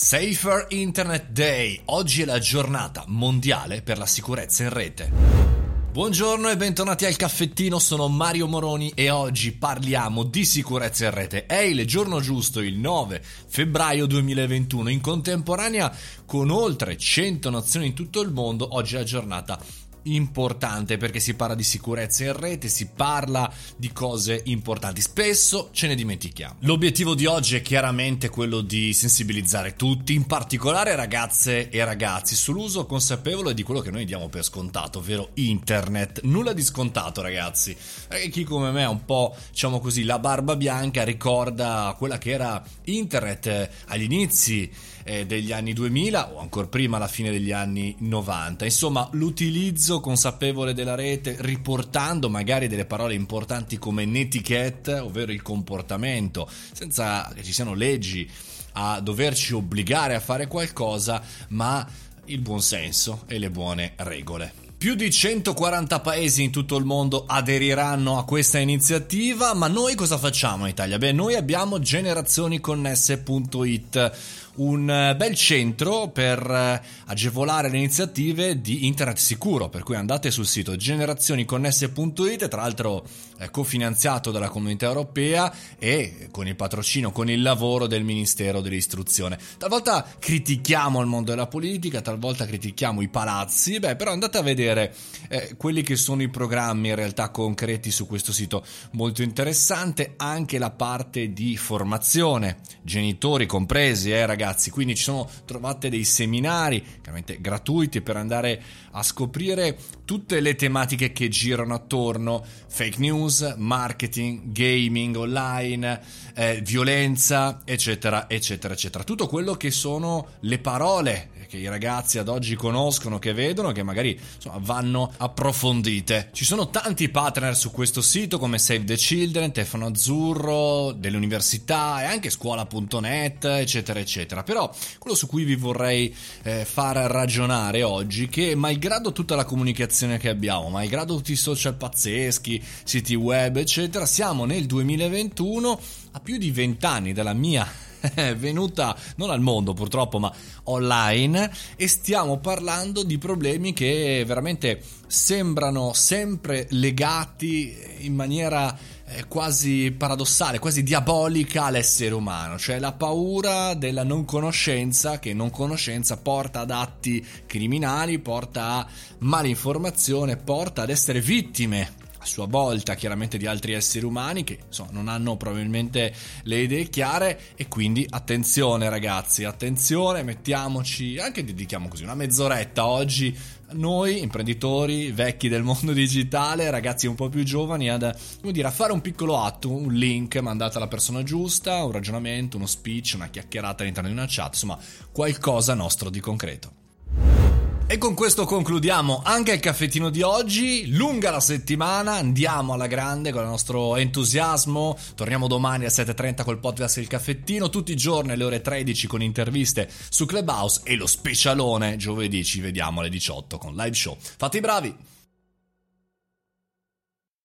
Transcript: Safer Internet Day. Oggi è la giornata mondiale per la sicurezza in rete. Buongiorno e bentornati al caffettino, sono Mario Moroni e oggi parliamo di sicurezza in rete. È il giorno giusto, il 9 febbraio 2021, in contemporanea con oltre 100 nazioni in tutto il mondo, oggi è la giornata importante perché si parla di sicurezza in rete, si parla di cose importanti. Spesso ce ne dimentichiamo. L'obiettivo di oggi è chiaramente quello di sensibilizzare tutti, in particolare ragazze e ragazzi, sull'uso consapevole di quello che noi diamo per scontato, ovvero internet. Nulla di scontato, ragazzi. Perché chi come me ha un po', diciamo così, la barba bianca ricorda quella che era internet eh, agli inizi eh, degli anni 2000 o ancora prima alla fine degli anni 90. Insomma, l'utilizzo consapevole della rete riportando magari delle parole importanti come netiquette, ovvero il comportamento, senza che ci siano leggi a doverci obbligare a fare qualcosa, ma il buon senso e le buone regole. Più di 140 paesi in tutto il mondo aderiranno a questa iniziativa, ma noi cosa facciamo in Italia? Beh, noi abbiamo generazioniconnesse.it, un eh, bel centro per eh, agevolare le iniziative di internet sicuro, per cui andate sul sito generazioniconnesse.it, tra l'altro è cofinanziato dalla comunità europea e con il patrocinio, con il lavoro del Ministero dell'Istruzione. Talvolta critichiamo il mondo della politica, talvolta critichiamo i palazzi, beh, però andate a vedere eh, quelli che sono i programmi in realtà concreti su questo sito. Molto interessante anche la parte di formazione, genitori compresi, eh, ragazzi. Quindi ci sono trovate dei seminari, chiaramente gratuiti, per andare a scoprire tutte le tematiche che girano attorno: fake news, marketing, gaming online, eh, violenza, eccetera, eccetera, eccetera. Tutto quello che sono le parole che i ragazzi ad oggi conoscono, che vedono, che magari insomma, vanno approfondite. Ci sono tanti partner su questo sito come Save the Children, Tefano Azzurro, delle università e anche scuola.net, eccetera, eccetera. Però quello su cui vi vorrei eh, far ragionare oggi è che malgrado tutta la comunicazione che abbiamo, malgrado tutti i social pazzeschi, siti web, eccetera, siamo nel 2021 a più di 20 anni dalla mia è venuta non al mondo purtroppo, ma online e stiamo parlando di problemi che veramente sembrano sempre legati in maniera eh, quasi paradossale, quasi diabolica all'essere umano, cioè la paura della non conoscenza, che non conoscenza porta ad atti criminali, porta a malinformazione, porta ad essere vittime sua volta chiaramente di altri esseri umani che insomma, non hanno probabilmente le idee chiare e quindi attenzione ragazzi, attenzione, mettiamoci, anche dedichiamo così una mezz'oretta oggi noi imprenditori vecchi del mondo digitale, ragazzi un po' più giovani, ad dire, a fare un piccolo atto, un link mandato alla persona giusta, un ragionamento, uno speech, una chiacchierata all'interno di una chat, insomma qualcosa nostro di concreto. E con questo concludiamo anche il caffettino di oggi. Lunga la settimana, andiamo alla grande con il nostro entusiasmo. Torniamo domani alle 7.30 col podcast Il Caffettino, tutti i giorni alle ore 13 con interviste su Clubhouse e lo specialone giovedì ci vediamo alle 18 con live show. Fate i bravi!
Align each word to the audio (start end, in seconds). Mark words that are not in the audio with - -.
Safer 0.00 0.66
Internet 0.68 1.30
Day. 1.30 1.82
Oggi 1.86 2.22
è 2.22 2.24
la 2.24 2.38
giornata 2.38 3.02
mondiale 3.08 3.82
per 3.82 3.98
la 3.98 4.06
sicurezza 4.06 4.62
in 4.62 4.68
rete. 4.68 5.10
Buongiorno 5.90 6.48
e 6.48 6.56
bentornati 6.56 7.04
al 7.04 7.16
caffettino, 7.16 7.80
sono 7.80 8.06
Mario 8.06 8.46
Moroni 8.46 8.92
e 8.94 9.10
oggi 9.10 9.50
parliamo 9.50 10.22
di 10.22 10.44
sicurezza 10.44 11.06
in 11.06 11.10
rete. 11.10 11.46
È 11.46 11.58
il 11.58 11.84
giorno 11.84 12.20
giusto, 12.20 12.60
il 12.60 12.78
9 12.78 13.20
febbraio 13.48 14.06
2021, 14.06 14.88
in 14.88 15.00
contemporanea 15.00 15.92
con 16.24 16.48
oltre 16.50 16.96
100 16.96 17.50
nazioni 17.50 17.86
in 17.86 17.94
tutto 17.94 18.20
il 18.20 18.30
mondo, 18.30 18.76
oggi 18.76 18.94
è 18.94 18.98
la 18.98 19.04
giornata 19.04 19.58
importante 20.14 20.96
perché 20.96 21.20
si 21.20 21.34
parla 21.34 21.54
di 21.54 21.62
sicurezza 21.62 22.24
in 22.24 22.36
rete, 22.36 22.68
si 22.68 22.88
parla 22.88 23.52
di 23.76 23.92
cose 23.92 24.42
importanti. 24.44 25.00
Spesso 25.00 25.70
ce 25.72 25.86
ne 25.86 25.94
dimentichiamo. 25.94 26.56
L'obiettivo 26.60 27.14
di 27.14 27.26
oggi 27.26 27.56
è 27.56 27.62
chiaramente 27.62 28.28
quello 28.28 28.60
di 28.60 28.92
sensibilizzare 28.92 29.74
tutti, 29.74 30.14
in 30.14 30.26
particolare 30.26 30.94
ragazze 30.96 31.68
e 31.70 31.84
ragazzi, 31.84 32.34
sull'uso 32.34 32.86
consapevole 32.86 33.54
di 33.54 33.62
quello 33.62 33.80
che 33.80 33.90
noi 33.90 34.04
diamo 34.04 34.28
per 34.28 34.44
scontato, 34.44 34.98
ovvero 34.98 35.30
internet. 35.34 36.22
Nulla 36.22 36.52
di 36.52 36.62
scontato, 36.62 37.22
ragazzi. 37.22 37.76
Perché 38.08 38.28
chi 38.28 38.44
come 38.44 38.70
me 38.70 38.84
ha 38.84 38.90
un 38.90 39.04
po', 39.04 39.36
diciamo 39.50 39.80
così, 39.80 40.04
la 40.04 40.18
barba 40.18 40.56
bianca 40.56 41.04
ricorda 41.04 41.94
quella 41.96 42.18
che 42.18 42.30
era 42.30 42.62
internet 42.84 43.46
eh, 43.46 43.70
agli 43.86 44.02
inizi 44.02 44.70
eh, 45.08 45.24
degli 45.24 45.52
anni 45.52 45.72
2000 45.72 46.34
o 46.34 46.38
ancora 46.38 46.66
prima 46.66 46.98
alla 46.98 47.08
fine 47.08 47.30
degli 47.30 47.50
anni 47.50 47.96
90. 47.98 48.66
Insomma, 48.66 49.08
l'utilizzo 49.12 50.00
consapevole 50.00 50.74
della 50.74 50.94
rete 50.94 51.36
riportando 51.38 52.28
magari 52.28 52.68
delle 52.68 52.84
parole 52.84 53.14
importanti 53.14 53.78
come 53.78 54.04
netiquette, 54.04 54.98
ovvero 54.98 55.32
il 55.32 55.40
comportamento, 55.40 56.46
senza 56.72 57.32
che 57.34 57.42
ci 57.42 57.54
siano 57.54 57.72
leggi 57.72 58.30
a 58.72 59.00
doverci 59.00 59.54
obbligare 59.54 60.14
a 60.14 60.20
fare 60.20 60.46
qualcosa, 60.46 61.22
ma 61.48 61.88
il 62.26 62.40
buon 62.40 62.60
senso 62.60 63.24
e 63.26 63.38
le 63.38 63.50
buone 63.50 63.94
regole. 63.96 64.66
Più 64.78 64.94
di 64.94 65.10
140 65.10 65.98
paesi 65.98 66.44
in 66.44 66.52
tutto 66.52 66.76
il 66.76 66.84
mondo 66.84 67.24
aderiranno 67.26 68.16
a 68.16 68.24
questa 68.24 68.58
iniziativa, 68.58 69.52
ma 69.52 69.66
noi 69.66 69.96
cosa 69.96 70.18
facciamo 70.18 70.66
in 70.66 70.70
Italia? 70.70 70.98
Beh, 70.98 71.10
noi 71.10 71.34
abbiamo 71.34 71.80
generazioniconnesse.it, 71.80 74.12
un 74.58 74.90
eh, 74.90 75.16
bel 75.16 75.34
centro 75.34 76.08
per 76.08 76.38
eh, 76.38 76.82
agevolare 77.06 77.68
le 77.68 77.78
iniziative 77.78 78.60
di 78.60 78.86
internet 78.86 79.16
sicuro, 79.18 79.68
per 79.68 79.82
cui 79.82 79.96
andate 79.96 80.30
sul 80.30 80.46
sito 80.46 80.76
generazioniconnesse.it, 80.76 82.48
tra 82.48 82.62
l'altro 82.62 83.04
è 83.36 83.50
cofinanziato 83.50 84.30
dalla 84.30 84.48
comunità 84.48 84.86
europea 84.86 85.52
e 85.78 86.28
con 86.30 86.46
il 86.48 86.56
patrocinio, 86.56 87.12
con 87.12 87.30
il 87.30 87.40
lavoro 87.40 87.86
del 87.86 88.02
Ministero 88.02 88.60
dell'Istruzione. 88.60 89.38
Talvolta 89.58 90.04
critichiamo 90.18 91.00
il 91.00 91.06
mondo 91.06 91.30
della 91.30 91.46
politica, 91.46 92.00
talvolta 92.00 92.46
critichiamo 92.46 93.00
i 93.00 93.08
palazzi, 93.08 93.78
beh, 93.78 93.96
però 93.96 94.10
andate 94.10 94.38
a 94.38 94.42
vedere 94.42 94.94
eh, 95.28 95.54
quelli 95.56 95.82
che 95.82 95.96
sono 95.96 96.22
i 96.22 96.28
programmi 96.28 96.88
in 96.88 96.96
realtà 96.96 97.30
concreti 97.30 97.90
su 97.90 98.06
questo 98.06 98.32
sito. 98.32 98.64
Molto 98.92 99.22
interessante 99.22 100.14
anche 100.16 100.58
la 100.58 100.70
parte 100.70 101.32
di 101.32 101.56
formazione, 101.56 102.58
genitori 102.82 103.46
compresi, 103.46 104.10
eh, 104.10 104.26
ragazzi. 104.26 104.70
Quindi 104.70 104.94
ci 104.94 105.02
sono 105.02 105.28
trovate 105.44 105.88
dei 105.88 106.04
seminari, 106.04 106.82
chiaramente 106.82 107.40
gratuiti, 107.40 108.00
per 108.00 108.16
andare 108.16 108.62
a 108.92 109.02
scoprire 109.02 109.78
tutte 110.04 110.40
le 110.40 110.54
tematiche 110.54 111.12
che 111.12 111.28
girano 111.28 111.74
attorno: 111.74 112.44
fake 112.66 112.98
news, 112.98 113.54
marketing, 113.56 114.52
gaming 114.52 115.16
online, 115.16 116.00
eh, 116.34 116.60
violenza, 116.62 117.60
eccetera, 117.64 118.28
eccetera, 118.28 118.74
eccetera. 118.74 119.04
Tutto 119.04 119.26
quello 119.26 119.54
che 119.54 119.70
sono 119.70 120.26
le 120.40 120.58
parole 120.58 121.30
che 121.48 121.56
i 121.56 121.68
ragazzi 121.68 122.18
ad 122.18 122.28
oggi 122.28 122.54
conoscono, 122.54 123.18
che 123.18 123.32
vedono, 123.32 123.72
che 123.72 123.82
magari 123.82 124.18
insomma, 124.34 124.58
vanno 124.60 125.10
approfondite. 125.16 126.28
Ci 126.32 126.44
sono 126.44 126.68
tanti 126.68 127.08
partner 127.08 127.56
su 127.56 127.70
questo 127.70 128.02
sito 128.02 128.38
come 128.38 128.58
Save 128.58 128.84
the 128.84 128.96
Children, 128.96 129.50
Tefano 129.50 129.86
Azzurro, 129.86 130.92
delle 130.92 131.16
università 131.16 132.02
e 132.02 132.04
anche 132.04 132.30
scuola.net, 132.78 133.44
eccetera, 133.44 133.98
eccetera. 133.98 134.42
Però 134.42 134.72
quello 134.98 135.16
su 135.16 135.26
cui 135.26 135.44
vi 135.44 135.56
vorrei 135.56 136.14
eh, 136.42 136.64
far 136.64 136.96
ragionare 136.96 137.82
oggi 137.82 138.26
è 138.26 138.28
che 138.28 138.54
malgrado 138.54 139.12
tutta 139.12 139.34
la 139.34 139.44
comunicazione 139.44 140.18
che 140.18 140.28
abbiamo, 140.28 140.68
malgrado 140.68 141.16
tutti 141.16 141.32
i 141.32 141.36
social 141.36 141.74
pazzeschi, 141.74 142.62
siti 142.84 143.14
web, 143.14 143.56
eccetera, 143.56 144.06
siamo 144.06 144.44
nel 144.44 144.66
2021 144.66 145.80
a 146.12 146.20
più 146.20 146.38
di 146.38 146.50
20 146.50 146.86
anni 146.86 147.12
dalla 147.12 147.32
mia 147.32 147.66
è 148.14 148.36
venuta 148.36 148.96
non 149.16 149.30
al 149.30 149.40
mondo 149.40 149.74
purtroppo, 149.74 150.18
ma 150.18 150.32
online 150.64 151.50
e 151.76 151.88
stiamo 151.88 152.38
parlando 152.38 153.02
di 153.02 153.18
problemi 153.18 153.72
che 153.72 154.24
veramente 154.26 154.82
sembrano 155.06 155.92
sempre 155.94 156.66
legati 156.70 157.74
in 158.00 158.14
maniera 158.14 158.76
eh, 159.06 159.24
quasi 159.26 159.90
paradossale, 159.96 160.58
quasi 160.58 160.82
diabolica 160.82 161.64
all'essere 161.64 162.14
umano, 162.14 162.58
cioè 162.58 162.78
la 162.78 162.92
paura 162.92 163.74
della 163.74 164.04
non 164.04 164.24
conoscenza, 164.24 165.18
che 165.18 165.32
non 165.32 165.50
conoscenza 165.50 166.18
porta 166.18 166.60
ad 166.60 166.70
atti 166.70 167.24
criminali, 167.46 168.18
porta 168.18 168.64
a 168.74 168.86
malinformazione, 169.18 170.36
porta 170.36 170.82
ad 170.82 170.90
essere 170.90 171.20
vittime 171.20 172.06
sua 172.28 172.46
volta 172.46 172.94
chiaramente 172.94 173.38
di 173.38 173.46
altri 173.46 173.72
esseri 173.72 174.04
umani 174.04 174.44
che 174.44 174.58
insomma, 174.66 174.90
non 174.92 175.08
hanno 175.08 175.36
probabilmente 175.36 176.14
le 176.44 176.60
idee 176.60 176.88
chiare 176.88 177.40
e 177.56 177.66
quindi 177.68 178.06
attenzione 178.08 178.88
ragazzi, 178.88 179.44
attenzione, 179.44 180.22
mettiamoci, 180.22 181.18
anche 181.18 181.44
dedichiamo 181.44 181.88
così 181.88 182.04
una 182.04 182.14
mezz'oretta 182.14 182.86
oggi 182.86 183.36
noi 183.70 184.22
imprenditori 184.22 185.10
vecchi 185.10 185.48
del 185.48 185.62
mondo 185.62 185.92
digitale, 185.92 186.70
ragazzi 186.70 187.06
un 187.06 187.14
po' 187.14 187.28
più 187.28 187.42
giovani, 187.42 187.90
ad 187.90 188.16
dire, 188.42 188.68
a 188.68 188.70
fare 188.70 188.92
un 188.92 189.00
piccolo 189.00 189.42
atto, 189.42 189.70
un 189.70 189.92
link 189.92 190.36
mandato 190.38 190.78
alla 190.78 190.88
persona 190.88 191.22
giusta, 191.22 191.84
un 191.84 191.92
ragionamento, 191.92 192.56
uno 192.56 192.66
speech, 192.66 193.12
una 193.14 193.28
chiacchierata 193.28 193.82
all'interno 193.82 194.08
di 194.08 194.14
una 194.14 194.26
chat, 194.28 194.54
insomma 194.54 194.78
qualcosa 195.12 195.74
nostro 195.74 196.10
di 196.10 196.20
concreto. 196.20 196.77
E 197.90 197.96
con 197.96 198.12
questo 198.12 198.44
concludiamo 198.44 199.22
anche 199.24 199.52
il 199.52 199.60
caffettino 199.60 200.10
di 200.10 200.20
oggi. 200.20 200.94
Lunga 200.94 201.30
la 201.30 201.40
settimana, 201.40 202.16
andiamo 202.16 202.74
alla 202.74 202.86
grande 202.86 203.32
con 203.32 203.40
il 203.40 203.48
nostro 203.48 203.96
entusiasmo. 203.96 204.94
Torniamo 205.14 205.46
domani 205.46 205.86
alle 205.86 205.94
7.30 205.94 206.44
col 206.44 206.58
podcast 206.58 206.98
Il 206.98 207.06
Caffettino, 207.06 207.70
tutti 207.70 207.92
i 207.92 207.96
giorni 207.96 208.32
alle 208.32 208.44
ore 208.44 208.60
13 208.60 209.06
con 209.06 209.22
interviste 209.22 209.88
su 210.10 210.26
Clubhouse 210.26 210.82
e 210.84 210.96
lo 210.96 211.06
specialone 211.06 211.96
giovedì 211.96 212.44
ci 212.44 212.60
vediamo 212.60 213.00
alle 213.00 213.08
18 213.08 213.56
con 213.56 213.74
live 213.74 213.94
show. 213.94 214.18
Fate 214.20 214.58
i 214.58 214.60
bravi! 214.60 214.94